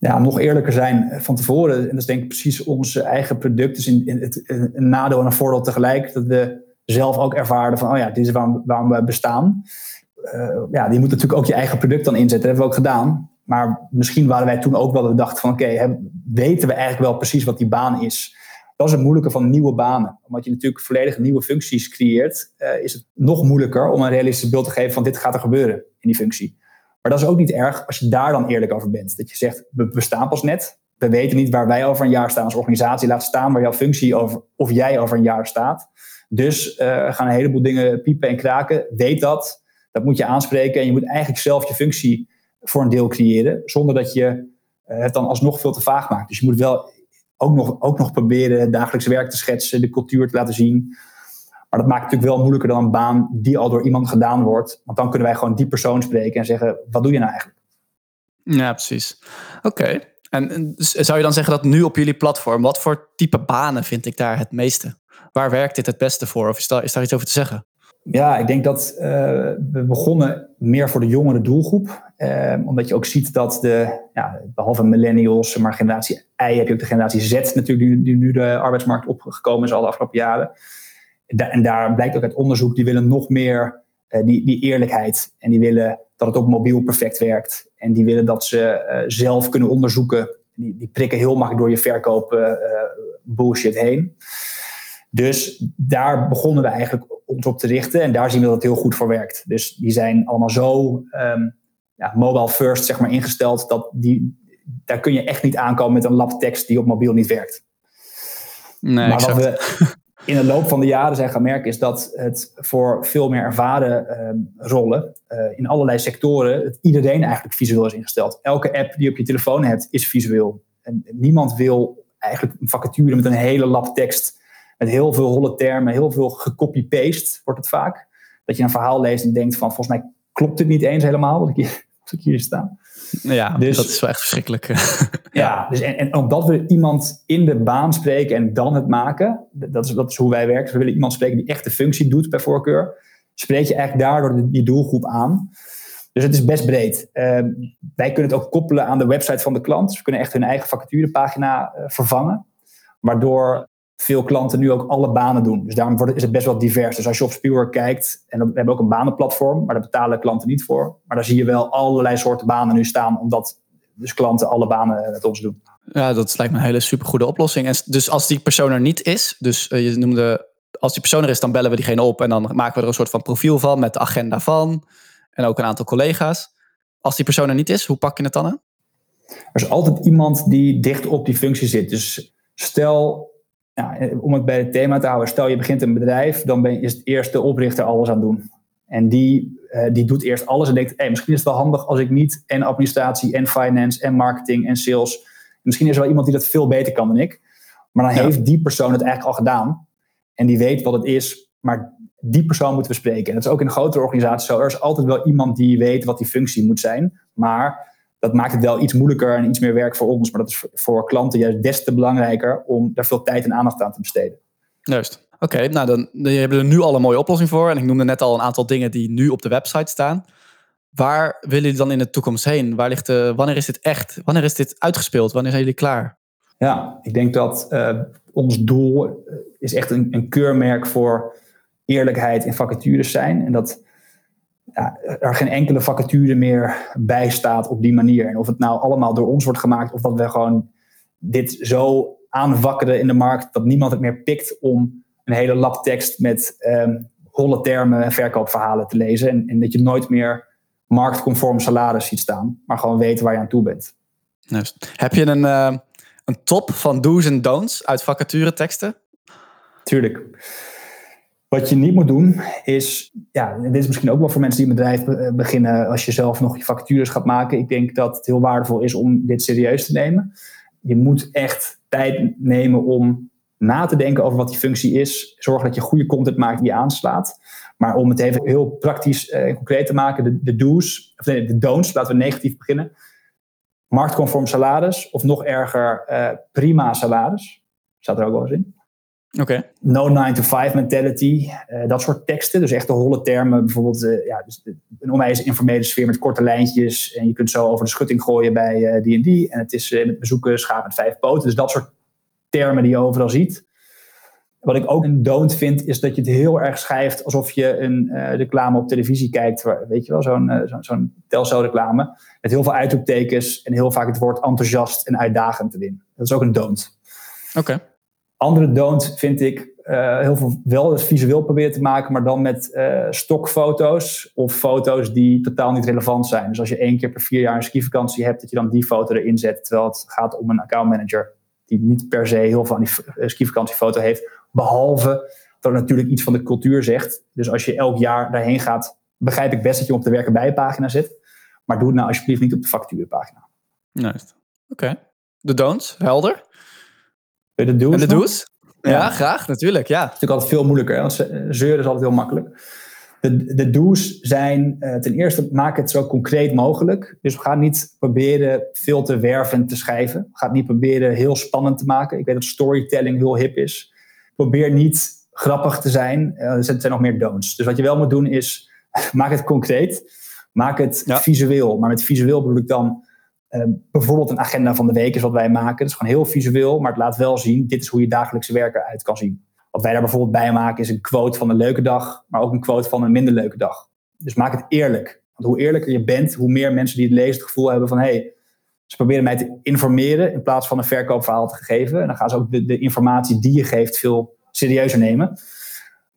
[0.00, 1.76] ja, nog eerlijker zijn van tevoren.
[1.76, 3.76] En dat is denk ik precies onze eigen product.
[3.76, 6.12] Dus in, in het, een nadeel en een voordeel tegelijk.
[6.12, 9.62] Dat we zelf ook ervaren van, oh ja, dit is waarom, waarom we bestaan.
[10.34, 12.38] Uh, ja, je moet natuurlijk ook je eigen product dan inzetten.
[12.38, 13.29] Dat hebben we ook gedaan.
[13.50, 17.16] Maar misschien waren wij toen ook wel dat we van, oké, weten we eigenlijk wel
[17.16, 18.36] precies wat die baan is?
[18.76, 20.18] Dat is het moeilijke van nieuwe banen.
[20.22, 24.50] Omdat je natuurlijk volledig nieuwe functies creëert, uh, is het nog moeilijker om een realistisch
[24.50, 26.58] beeld te geven van dit gaat er gebeuren in die functie.
[27.02, 29.16] Maar dat is ook niet erg als je daar dan eerlijk over bent.
[29.16, 30.80] Dat je zegt, we bestaan pas net.
[30.96, 33.08] We weten niet waar wij over een jaar staan als organisatie.
[33.08, 35.90] Laat staan waar jouw functie over, of jij over een jaar staat.
[36.28, 38.86] Dus uh, gaan een heleboel dingen piepen en kraken.
[38.96, 39.62] Weet dat.
[39.90, 40.80] Dat moet je aanspreken.
[40.80, 42.28] En je moet eigenlijk zelf je functie
[42.60, 43.62] voor een deel creëren.
[43.64, 44.24] Zonder dat je
[44.86, 46.28] uh, het dan alsnog veel te vaag maakt.
[46.28, 46.90] Dus je moet wel
[47.36, 49.80] ook nog, ook nog proberen het dagelijks werk te schetsen.
[49.80, 50.96] De cultuur te laten zien.
[51.70, 54.42] Maar dat maakt het natuurlijk wel moeilijker dan een baan die al door iemand gedaan
[54.42, 54.82] wordt.
[54.84, 57.58] Want dan kunnen wij gewoon die persoon spreken en zeggen: wat doe je nou eigenlijk?
[58.42, 59.22] Ja, precies.
[59.62, 60.00] Oké.
[60.30, 64.06] En zou je dan zeggen dat nu op jullie platform, wat voor type banen vind
[64.06, 64.98] ik daar het meeste?
[65.32, 66.48] Waar werkt dit het beste voor?
[66.48, 67.66] Of is daar, is daar iets over te zeggen?
[68.02, 69.02] Ja, ik denk dat uh,
[69.72, 72.12] we begonnen meer voor de jongere doelgroep.
[72.18, 76.72] Uh, omdat je ook ziet dat de, ja, behalve millennials, maar generatie I heb je
[76.72, 80.50] ook de generatie Z natuurlijk, die, nu de arbeidsmarkt opgekomen is al de afgelopen jaren
[81.36, 85.34] en daar blijkt ook uit onderzoek, die willen nog meer uh, die, die eerlijkheid.
[85.38, 87.70] En die willen dat het op mobiel perfect werkt.
[87.76, 90.36] En die willen dat ze zelf kunnen onderzoeken.
[90.54, 92.58] Die, die prikken heel makkelijk door je verkoop
[93.22, 94.16] bullshit heen.
[95.10, 98.02] Dus daar begonnen we eigenlijk ons op te richten.
[98.02, 99.44] En daar zien we dat het heel goed voor werkt.
[99.46, 101.56] Dus die zijn allemaal zo um,
[101.94, 103.68] ja, mobile first zeg maar, ingesteld.
[103.68, 104.44] Dat die,
[104.84, 107.64] daar kun je echt niet aankomen met een lab tekst die op mobiel niet werkt.
[108.80, 109.78] Nee, maar wat we,
[110.24, 113.42] in de loop van de jaren zijn gaan merken, is dat het voor veel meer
[113.42, 118.38] ervaren ehm, rollen uh, in allerlei sectoren, het iedereen eigenlijk visueel is ingesteld.
[118.42, 120.62] Elke app die op je telefoon hebt, is visueel.
[120.82, 124.39] En niemand wil eigenlijk een vacature met een hele lap tekst,
[124.80, 128.06] met heel veel holle termen, heel veel gecopy-paste wordt het vaak.
[128.44, 131.40] Dat je een verhaal leest en denkt van, volgens mij klopt dit niet eens helemaal
[131.40, 132.78] wat ik hier, wat ik hier sta.
[133.22, 134.66] Ja, dus, dat is wel echt verschrikkelijk.
[135.32, 139.46] ja, dus en, en omdat we iemand in de baan spreken en dan het maken,
[139.52, 140.64] dat is, dat is hoe wij werken.
[140.64, 142.94] Dus we willen iemand spreken die echt de functie doet bij voorkeur.
[143.34, 145.50] Spreek je eigenlijk daardoor die doelgroep aan.
[146.12, 147.08] Dus het is best breed.
[147.12, 147.24] Uh,
[147.94, 149.88] wij kunnen het ook koppelen aan de website van de klant.
[149.88, 152.46] Dus we kunnen echt hun eigen vacaturepagina uh, vervangen.
[153.00, 153.69] Waardoor
[154.00, 155.64] veel klanten nu ook alle banen doen.
[155.64, 156.96] Dus daarom wordt, is het best wel divers.
[156.96, 160.20] Dus als je op Spielwork kijkt, en we hebben ook een banenplatform, maar daar betalen
[160.20, 160.96] klanten niet voor.
[161.04, 163.60] Maar daar zie je wel allerlei soorten banen nu staan, omdat
[163.94, 165.62] dus klanten alle banen met ons doen.
[165.92, 167.66] Ja, dat lijkt me een hele supergoede oplossing.
[167.66, 170.46] En dus als die persoon er niet is, dus uh, je noemde,
[170.78, 172.88] als die persoon er is, dan bellen we diegene op en dan maken we er
[172.88, 174.84] een soort van profiel van met de agenda van
[175.30, 176.54] en ook een aantal collega's.
[177.00, 178.60] Als die persoon er niet is, hoe pak je het dan aan?
[179.26, 181.90] Er is altijd iemand die dicht op die functie zit.
[181.90, 183.30] Dus stel
[183.80, 186.82] ja, om het bij het thema te houden, stel je begint een bedrijf, dan ben,
[186.82, 188.50] is het eerst de oprichter alles aan het doen.
[188.86, 191.86] En die, uh, die doet eerst alles en denkt, hey, misschien is het wel handig
[191.86, 195.26] als ik niet en administratie en finance en marketing en sales.
[195.62, 197.40] Misschien is er wel iemand die dat veel beter kan dan ik.
[197.92, 199.86] Maar dan heeft die persoon het eigenlijk al gedaan.
[200.34, 203.26] En die weet wat het is, maar die persoon moeten we spreken.
[203.26, 204.60] En dat is ook in een grotere organisatie zo.
[204.60, 207.20] Er is altijd wel iemand die weet wat die functie moet zijn.
[207.32, 207.89] Maar
[208.20, 210.30] dat maakt het wel iets moeilijker en iets meer werk voor ons.
[210.30, 213.82] Maar dat is voor klanten juist des te belangrijker om daar veel tijd en aandacht
[213.82, 214.38] aan te besteden.
[214.80, 215.28] Juist.
[215.38, 217.70] Oké, nou dan, dan hebben we er nu al een mooie oplossing voor.
[217.70, 220.24] En ik noemde net al een aantal dingen die nu op de website staan.
[220.90, 222.74] Waar willen jullie dan in de toekomst heen?
[222.74, 224.20] Waar ligt de, wanneer is dit echt?
[224.24, 225.32] Wanneer is dit uitgespeeld?
[225.32, 226.18] Wanneer zijn jullie klaar?
[226.58, 228.00] Ja, ik denk dat uh,
[228.32, 231.36] ons doel eh, is echt een, een keurmerk voor
[231.84, 233.46] eerlijkheid in vacatures zijn.
[233.46, 233.82] En dat
[234.74, 238.28] ja, er geen enkele vacature meer bij staat op die manier.
[238.28, 240.70] En of het nou allemaal door ons wordt gemaakt of dat we gewoon
[241.18, 245.82] dit zo aanwakkeren in de markt dat niemand het meer pikt om een hele lap
[245.82, 249.28] tekst met um, holle termen en verkoopverhalen te lezen.
[249.28, 250.48] En, en, dat je nooit meer
[250.86, 253.94] marktconform salaris ziet staan, maar gewoon weet waar je aan toe bent.
[254.96, 255.76] Heb je een, uh,
[256.24, 258.96] een top van do's en don'ts uit vacatureteksten?
[259.84, 260.20] Tuurlijk.
[261.50, 264.70] Wat je niet moet doen is, ja, dit is misschien ook wel voor mensen die
[264.70, 267.58] een bedrijf eh, beginnen als je zelf nog je vacatures gaat maken.
[267.58, 270.32] Ik denk dat het heel waardevol is om dit serieus te nemen.
[270.80, 275.34] Je moet echt tijd nemen om na te denken over wat die functie is.
[275.38, 277.40] Zorg dat je goede content maakt die aanslaat.
[277.76, 281.44] Maar om het even heel praktisch en uh, concreet te maken, de, do's, of nee,
[281.44, 282.92] de don'ts, laten we negatief beginnen.
[283.88, 287.62] Marktconform salaris, of nog erger, uh, prima salaris.
[287.98, 288.74] Staat er ook wel eens in.
[289.38, 289.70] Okay.
[289.80, 292.60] No 9 to 5 mentality, uh, dat soort teksten.
[292.60, 293.64] Dus echt de holle termen.
[293.64, 294.62] Bijvoorbeeld uh, ja, dus
[294.98, 297.14] een onwijs informele sfeer met korte lijntjes.
[297.14, 299.50] En je kunt zo over de schutting gooien bij uh, die en die.
[299.50, 301.42] En het is met bezoeken schaap met vijf poten.
[301.42, 301.92] Dus dat soort
[302.48, 303.68] termen die je overal ziet.
[304.60, 307.78] Wat ik ook een don't vind, is dat je het heel erg schrijft alsof je
[307.78, 309.62] een reclame op televisie kijkt.
[309.88, 312.18] Weet je wel, zo'n zo'n zo'n Telso-reclame.
[312.40, 316.02] Met heel veel uitroeptekens en heel vaak het woord enthousiast en uitdagend erin.
[316.16, 316.98] Dat is ook een don't.
[317.54, 317.80] Oké.
[318.40, 322.70] Andere don't vind ik uh, heel veel wel visueel proberen te maken, maar dan met
[322.72, 326.48] uh, stokfoto's of foto's die totaal niet relevant zijn.
[326.48, 328.84] Dus als je één keer per vier jaar een skivakantie hebt, dat je dan die
[328.84, 331.32] foto erin zet, terwijl het gaat om een accountmanager
[331.64, 335.08] die niet per se heel veel aan die uh, skivakantiefoto heeft, behalve
[335.60, 337.24] dat het natuurlijk iets van de cultuur zegt.
[337.32, 340.32] Dus als je elk jaar daarheen gaat, begrijp ik best dat je op de werken
[340.32, 341.18] bij pagina zit,
[341.64, 343.48] maar doe het nou alsjeblieft niet op de factuurpagina.
[343.92, 344.26] Nice.
[344.68, 344.94] Oké.
[345.40, 346.48] De don'ts, helder.
[347.66, 348.00] De do's?
[348.00, 348.46] De do's?
[348.80, 349.88] Ja, ja, graag, natuurlijk.
[349.88, 350.02] Ja.
[350.02, 351.00] Het is natuurlijk altijd veel moeilijker, hè?
[351.00, 351.12] want
[351.56, 352.48] zeuren is altijd heel makkelijk.
[353.20, 357.18] De, de do's zijn uh, ten eerste, maak het zo concreet mogelijk.
[357.22, 360.20] Dus we gaan niet proberen veel te wervend te schrijven.
[360.20, 362.18] We gaan niet proberen heel spannend te maken.
[362.18, 363.94] Ik weet dat storytelling heel hip is.
[364.36, 366.34] Probeer niet grappig te zijn.
[366.36, 367.56] Uh, er zijn nog meer don'ts.
[367.56, 368.70] Dus wat je wel moet doen is,
[369.12, 370.18] maak het concreet.
[370.52, 371.20] Maak het ja.
[371.20, 371.78] visueel.
[371.78, 373.04] Maar met visueel bedoel ik dan
[373.92, 375.76] bijvoorbeeld een agenda van de week is wat wij maken.
[375.76, 378.52] Dat is gewoon heel visueel, maar het laat wel zien, dit is hoe je dagelijkse
[378.52, 379.44] werken uit kan zien.
[379.70, 382.52] Wat wij daar bijvoorbeeld bij maken is een quote van een leuke dag, maar ook
[382.52, 383.88] een quote van een minder leuke dag.
[384.16, 385.22] Dus maak het eerlijk.
[385.34, 387.98] Want hoe eerlijker je bent, hoe meer mensen die het lezen het gevoel hebben van
[387.98, 388.32] hé, hey,
[388.86, 392.00] ze proberen mij te informeren in plaats van een verkoopverhaal te geven.
[392.00, 395.38] En dan gaan ze ook de informatie die je geeft veel serieuzer nemen.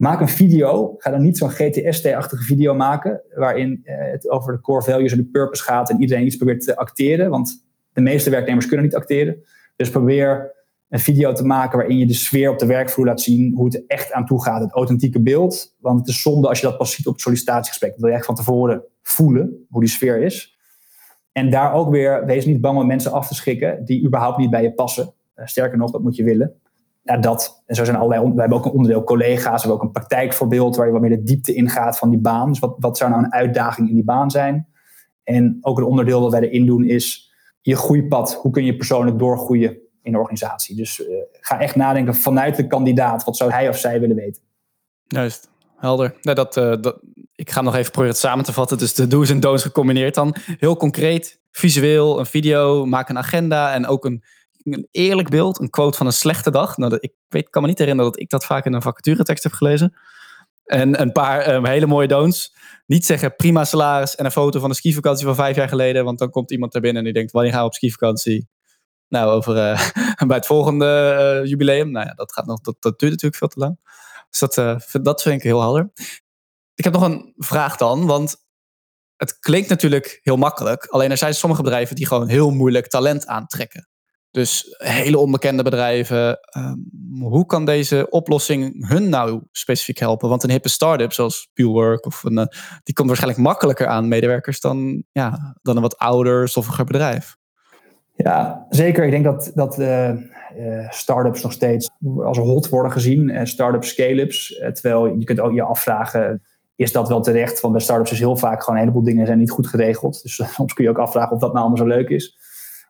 [0.03, 0.95] Maak een video.
[0.97, 3.21] Ga dan niet zo'n GTST-achtige video maken.
[3.35, 5.89] Waarin eh, het over de core values en de purpose gaat.
[5.89, 7.29] En iedereen iets probeert te acteren.
[7.29, 9.43] Want de meeste werknemers kunnen niet acteren.
[9.75, 10.51] Dus probeer
[10.89, 13.75] een video te maken waarin je de sfeer op de werkvloer laat zien, hoe het
[13.75, 15.75] er echt aan toe gaat, het authentieke beeld.
[15.79, 17.91] Want het is zonde als je dat pas ziet op het sollicitatiegesprek.
[17.91, 20.57] Dat wil je echt van tevoren voelen hoe die sfeer is.
[21.31, 24.49] En daar ook weer, wees niet bang om mensen af te schikken die überhaupt niet
[24.49, 25.13] bij je passen.
[25.35, 26.61] Uh, sterker nog, dat moet je willen.
[27.03, 27.63] Ja, dat.
[27.65, 30.75] En zo zijn allerlei, we hebben ook een onderdeel collega's, we hebben ook een praktijkvoorbeeld
[30.75, 32.49] waar je wat meer de diepte ingaat van die baan.
[32.49, 34.67] Dus wat, wat zou nou een uitdaging in die baan zijn?
[35.23, 38.33] En ook een onderdeel dat wij erin doen is je groeipad.
[38.33, 40.75] Hoe kun je persoonlijk doorgroeien in de organisatie?
[40.75, 43.23] Dus uh, ga echt nadenken vanuit de kandidaat.
[43.23, 44.41] Wat zou hij of zij willen weten?
[45.07, 46.15] Juist, helder.
[46.21, 46.99] Nee, dat, uh, dat,
[47.35, 48.77] ik ga nog even proberen het samen te vatten.
[48.77, 50.35] Dus de do's en don'ts gecombineerd dan.
[50.57, 54.23] Heel concreet, visueel, een video, maak een agenda en ook een,
[54.63, 55.59] een eerlijk beeld.
[55.59, 56.77] Een quote van een slechte dag.
[56.77, 59.43] Nou, dat, ik weet, kan me niet herinneren dat ik dat vaak in een vacaturetekst
[59.43, 59.97] heb gelezen.
[60.63, 62.55] En een paar um, hele mooie don'ts.
[62.85, 66.03] Niet zeggen prima salaris en een foto van een skivakantie van vijf jaar geleden.
[66.05, 68.47] Want dan komt iemand er binnen en die denkt, wanneer gaan we op skivakantie?
[69.07, 69.89] Nou, over uh,
[70.27, 71.91] bij het volgende uh, jubileum.
[71.91, 73.79] Nou ja, dat, gaat nog, dat, duurt natuurlijk veel te lang.
[74.29, 75.91] Dus dat, uh, dat vind ik heel helder.
[76.75, 78.35] Ik heb nog een vraag dan, want
[79.15, 80.85] het klinkt natuurlijk heel makkelijk.
[80.85, 83.87] Alleen er zijn sommige bedrijven die gewoon heel moeilijk talent aantrekken.
[84.33, 86.39] Dus hele onbekende bedrijven.
[86.57, 86.85] Um,
[87.21, 90.29] hoe kan deze oplossing hun nou specifiek helpen?
[90.29, 92.49] Want een hippe start-up zoals Purework, of een,
[92.83, 97.35] die komt waarschijnlijk makkelijker aan medewerkers dan, ja, dan een wat ouder, stoffiger bedrijf.
[98.15, 99.05] Ja, zeker.
[99.05, 101.89] Ik denk dat, dat uh, uh, start-ups nog steeds
[102.23, 103.29] als hot worden gezien.
[103.29, 104.47] Uh, start-ups, scale-ups.
[104.73, 106.41] terwijl je kunt ook je afvragen,
[106.75, 107.61] is dat wel terecht?
[107.61, 110.21] Want bij start-ups is heel vaak gewoon een heleboel dingen zijn niet goed geregeld.
[110.21, 112.42] Dus soms kun je ook afvragen of dat nou allemaal zo leuk is.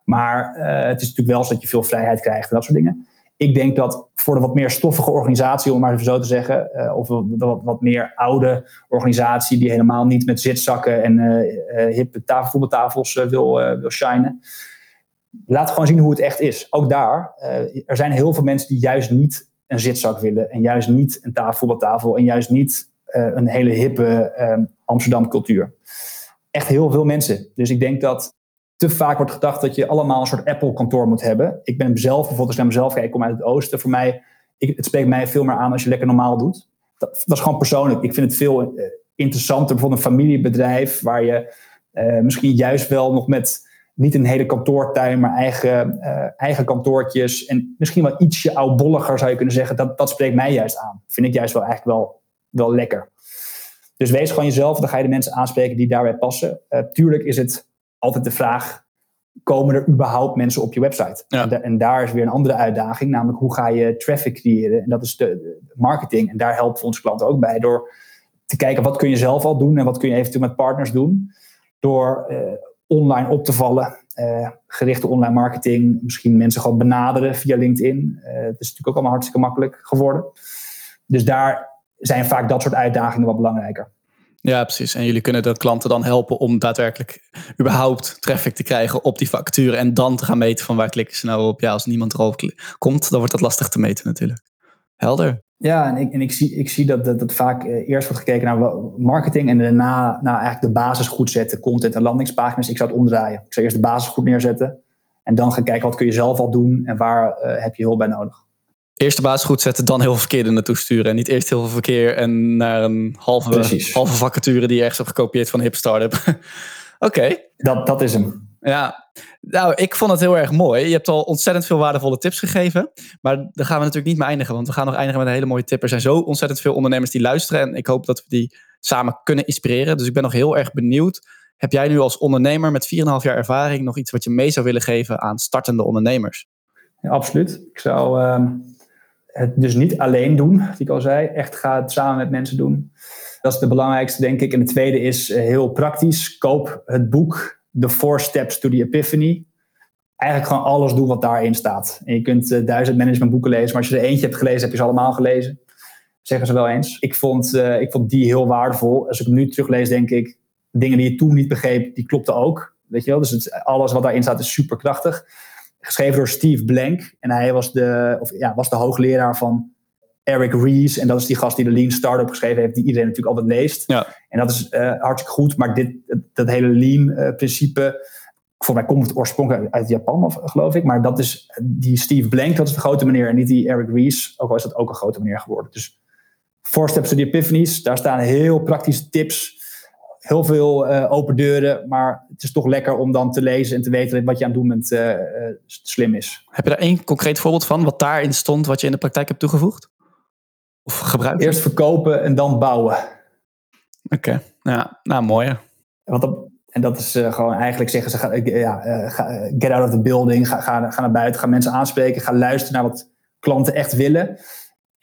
[0.04, 0.54] Maar
[0.88, 3.06] het is natuurlijk wel zo dat je veel vrijheid krijgt en dat soort dingen.
[3.36, 6.70] Ik denk dat voor de wat meer stoffige organisatie, om maar even zo te zeggen,
[6.96, 11.18] of de wat, wat meer oude organisatie die helemaal niet met zitzakken en
[11.90, 14.40] hippe tafel, voetbaltafels wil, wil shinen,
[15.46, 16.72] laat gewoon zien hoe het echt is.
[16.72, 17.32] Ook daar,
[17.86, 20.50] er zijn heel veel mensen die juist niet een zitzak willen.
[20.50, 22.16] En juist niet een tafel, voetbaltafel.
[22.16, 25.74] En juist niet een hele hippe uh, Amsterdam cultuur.
[26.50, 27.48] Echt heel veel mensen.
[27.54, 28.34] Dus ik denk dat
[28.90, 31.60] vaak wordt gedacht dat je allemaal een soort Apple-kantoor moet hebben.
[31.62, 33.80] Ik ben zelf, bijvoorbeeld ik naar mezelf kijk, ik kom uit het oosten.
[33.80, 34.22] Voor mij,
[34.58, 36.68] ik, het spreekt mij veel meer aan als je lekker normaal doet.
[36.98, 38.02] Dat, is gewoon persoonlijk.
[38.02, 39.74] Ik vind het veel uh, interessanter.
[39.74, 41.54] Bijvoorbeeld een familiebedrijf waar je
[42.22, 43.62] misschien juist wel nog met
[43.94, 47.44] niet een hele kantoortuin, maar eigen, uh, eigen kantoortjes.
[47.44, 49.76] En misschien wel ietsje oudbolliger zou je kunnen zeggen.
[49.76, 51.02] Dat, dat spreekt mij juist aan.
[51.08, 52.20] Vind ik juist wel eigenlijk wel,
[52.50, 53.12] wel lekker.
[53.96, 54.78] Dus wees gewoon jezelf.
[54.78, 56.60] Dan ga je de mensen aanspreken die daarbij passen.
[56.70, 57.68] Uh, tuurlijk is het
[58.04, 58.82] altijd de vraag.
[59.42, 61.24] Komen er überhaupt mensen op je website?
[61.28, 61.42] Ja.
[61.42, 63.10] En, da en, daar is weer een andere uitdaging.
[63.10, 64.82] Namelijk hoe ga je traffic creëren?
[64.82, 66.30] En dat is de, de marketing.
[66.30, 67.58] En daar helpen onze klanten ook bij.
[67.58, 67.90] Door
[68.44, 69.78] te kijken wat kun je zelf al doen.
[69.78, 71.30] En wat kun je eventueel met partners doen.
[71.80, 72.26] Door...
[72.28, 72.38] Uh,
[72.86, 73.96] online op te vallen.
[74.14, 78.18] Uh, gerichte online marketing, misschien mensen gewoon benaderen via LinkedIn.
[78.18, 80.24] Uh, dat is natuurlijk ook allemaal hartstikke makkelijk geworden.
[81.06, 83.92] Dus daar zijn vaak dat soort uitdagingen wat belangrijker.
[84.50, 84.94] Ja, precies.
[84.94, 87.30] En jullie kunnen de klanten dan helpen om daadwerkelijk
[87.60, 91.16] überhaupt traffic te krijgen op die facturen en dan te gaan meten van waar klikken
[91.16, 91.60] ze nou op.
[91.60, 94.40] Ja, als niemand erop komt, dan wordt dat lastig te meten natuurlijk.
[94.96, 95.42] Helder.
[95.56, 98.44] Ja, en ik, en ik, zie, ik zie dat, dat, vaak uh, eerst wordt gekeken
[98.44, 102.68] naar marketing en daarna nou, eigenlijk de basis goed zetten, content en landingspagina's.
[102.68, 103.42] Ik zou het omdraaien.
[103.44, 104.78] Ik zou eerst de basis goed neerzetten
[105.22, 107.82] en dan gaan kijken wat kun je zelf al doen en waar uh, heb je
[107.82, 108.44] hulp bij nodig.
[108.96, 111.04] Eerst de basis goed zetten, dan heel veel verkeer er naartoe sturen.
[111.04, 114.98] En niet eerst heel veel verkeer en naar een halve, halve vacature die je ergens
[114.98, 116.12] hebt gekopieerd van hip startup.
[116.24, 116.38] Oké.
[116.98, 117.48] Okay.
[117.56, 118.48] Dat, dat is hem.
[118.60, 119.08] Ja,
[119.40, 120.86] nou, ik vond het heel erg mooi.
[120.86, 122.90] Je hebt al ontzettend veel waardevolle tips gegeven.
[123.20, 124.54] Maar daar gaan we natuurlijk niet mee eindigen.
[124.54, 125.82] Want we gaan nog eindigen met een hele mooie tip.
[125.82, 127.60] Er zijn zo ontzettend veel ondernemers die luisteren.
[127.60, 129.96] En ik hoop dat we die samen kunnen inspireren.
[129.96, 131.26] Dus ik ben nog heel erg benieuwd.
[131.56, 134.66] Heb jij nu als ondernemer met 4,5 jaar ervaring nog iets wat je mee zou
[134.66, 136.46] willen geven aan startende ondernemers?
[137.00, 137.60] Ja, absoluut.
[137.72, 138.50] Ik zou uh,
[139.34, 141.26] het dus niet alleen doen, die ik al zei.
[141.26, 142.92] Echt ga het samen met mensen doen.
[143.40, 144.52] Dat is de belangrijkste, denk ik.
[144.52, 146.38] En de tweede is heel praktisch.
[146.38, 149.44] Koop het boek The Four Steps to the Epiphany.
[150.16, 152.00] Eigenlijk gewoon alles doen wat daarin staat.
[152.04, 154.70] En je kunt uh, duizend managementboeken lezen, maar als je er eentje hebt gelezen, heb
[154.70, 155.60] je ze allemaal gelezen.
[156.22, 156.98] Zeggen ze wel eens.
[156.98, 159.08] Ik vond, uh, ik vond die heel waardevol.
[159.08, 160.38] Als ik hem nu teruglees, denk ik,
[160.70, 162.76] dingen die je toen niet begreep, die klopten ook.
[162.86, 163.20] Weet je wel?
[163.20, 165.24] Dus het, alles wat daarin staat is super krachtig.
[165.86, 167.14] Geschreven door Steve Blank.
[167.20, 169.72] En hij was de, of, ja, was de hoogleraar van
[170.22, 170.98] Eric Ries.
[170.98, 173.56] En dat is die gast die de Lean Startup geschreven heeft, die iedereen natuurlijk altijd
[173.56, 173.82] leest.
[173.86, 174.06] Ja.
[174.28, 175.56] En dat is uh, hartstikke goed.
[175.56, 175.92] Maar dit,
[176.32, 178.06] dat hele Lean-principe,
[178.58, 180.84] voor mij komt het oorspronkelijk uit Japan, of, geloof ik.
[180.84, 183.28] Maar dat is die Steve Blank, dat is de grote meneer.
[183.28, 185.72] En niet die Eric Ries, ook al is dat ook een grote meneer geworden.
[185.72, 186.02] Dus
[186.62, 189.62] Four Steps to the Epiphanies, daar staan heel praktische tips.
[190.26, 193.90] Heel veel open deuren, maar het is toch lekker om dan te lezen en te
[193.90, 194.86] weten wat je aan het doen bent
[195.66, 196.44] slim is.
[196.50, 199.28] Heb je daar één concreet voorbeeld van, wat daarin stond, wat je in de praktijk
[199.28, 199.90] hebt toegevoegd?
[200.82, 201.42] Of gebruikt?
[201.42, 202.96] Eerst verkopen en dan bouwen.
[204.08, 205.58] Oké, ja, nou mooi.
[206.04, 210.00] Want en dat is gewoon eigenlijk zeggen ze, ga, ja, ga, get out of the
[210.00, 213.92] building, ga, ga, ga naar buiten, ga mensen aanspreken, ga luisteren naar wat klanten echt
[213.92, 214.38] willen.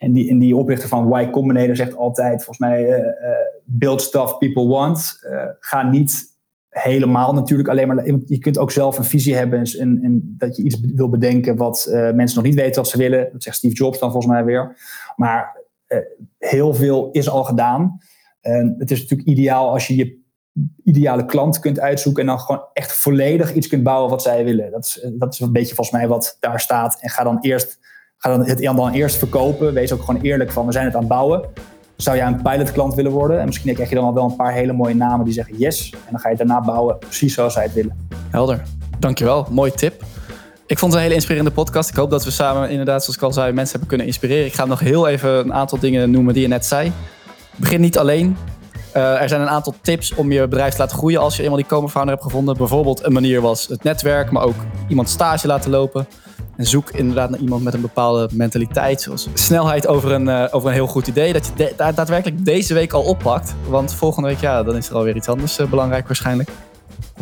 [0.02, 3.06] En die, en die oprichter van Y Combinator zegt altijd, volgens mij, uh,
[3.64, 5.20] build stuff people want.
[5.30, 6.30] Uh, ga niet
[6.68, 8.06] helemaal natuurlijk alleen maar...
[8.06, 11.88] Je kunt ook zelf een visie hebben en, en dat je iets wil bedenken wat
[11.90, 13.28] mensen nog niet weten wat ze willen.
[13.32, 14.76] Dat zegt Steve Jobs dan volgens mij weer.
[15.16, 15.60] Maar
[16.38, 17.98] heel veel is al gedaan.
[18.78, 20.20] Het is natuurlijk ideaal als je je
[20.84, 24.70] ideale klant kunt uitzoeken en dan gewoon echt volledig iets kunt bouwen wat zij willen.
[24.70, 26.96] Dat is, dat is een beetje volgens mij wat daar staat.
[27.00, 27.78] En ga dan eerst
[28.22, 29.74] Ga dan het dan eerst verkopen.
[29.74, 31.42] Wees ook gewoon eerlijk van, we zijn het aan het bouwen.
[31.96, 33.40] Zou jij een pilotklant willen worden?
[33.40, 35.90] En misschien krijg je dan wel een paar hele mooie namen die zeggen yes.
[35.92, 38.08] En dan ga je daarna bouwen precies zoals zij het willen.
[38.30, 38.62] Helder.
[38.98, 39.46] Dankjewel.
[39.50, 40.04] Mooi tip.
[40.66, 41.90] Ik vond het een hele inspirerende podcast.
[41.90, 44.46] Ik hoop dat we samen inderdaad, zoals ik al zei, mensen hebben kunnen inspireren.
[44.46, 46.92] Ik ga nog heel even een aantal dingen noemen die je net zei.
[47.56, 48.36] Begin niet alleen.
[48.96, 51.56] Uh, er zijn een aantal tips om je bedrijf te laten groeien als je eenmaal
[51.56, 52.56] die Coma-founder hebt gevonden.
[52.56, 54.56] Bijvoorbeeld een manier was het netwerk, maar ook
[54.88, 56.06] iemand stage laten lopen.
[56.56, 59.00] En zoek inderdaad naar iemand met een bepaalde mentaliteit.
[59.00, 61.32] Zoals snelheid over een, uh, over een heel goed idee.
[61.32, 63.54] Dat je daadwerkelijk deze week al oppakt.
[63.68, 66.50] Want volgende week, ja, dan is er alweer iets anders uh, belangrijk waarschijnlijk.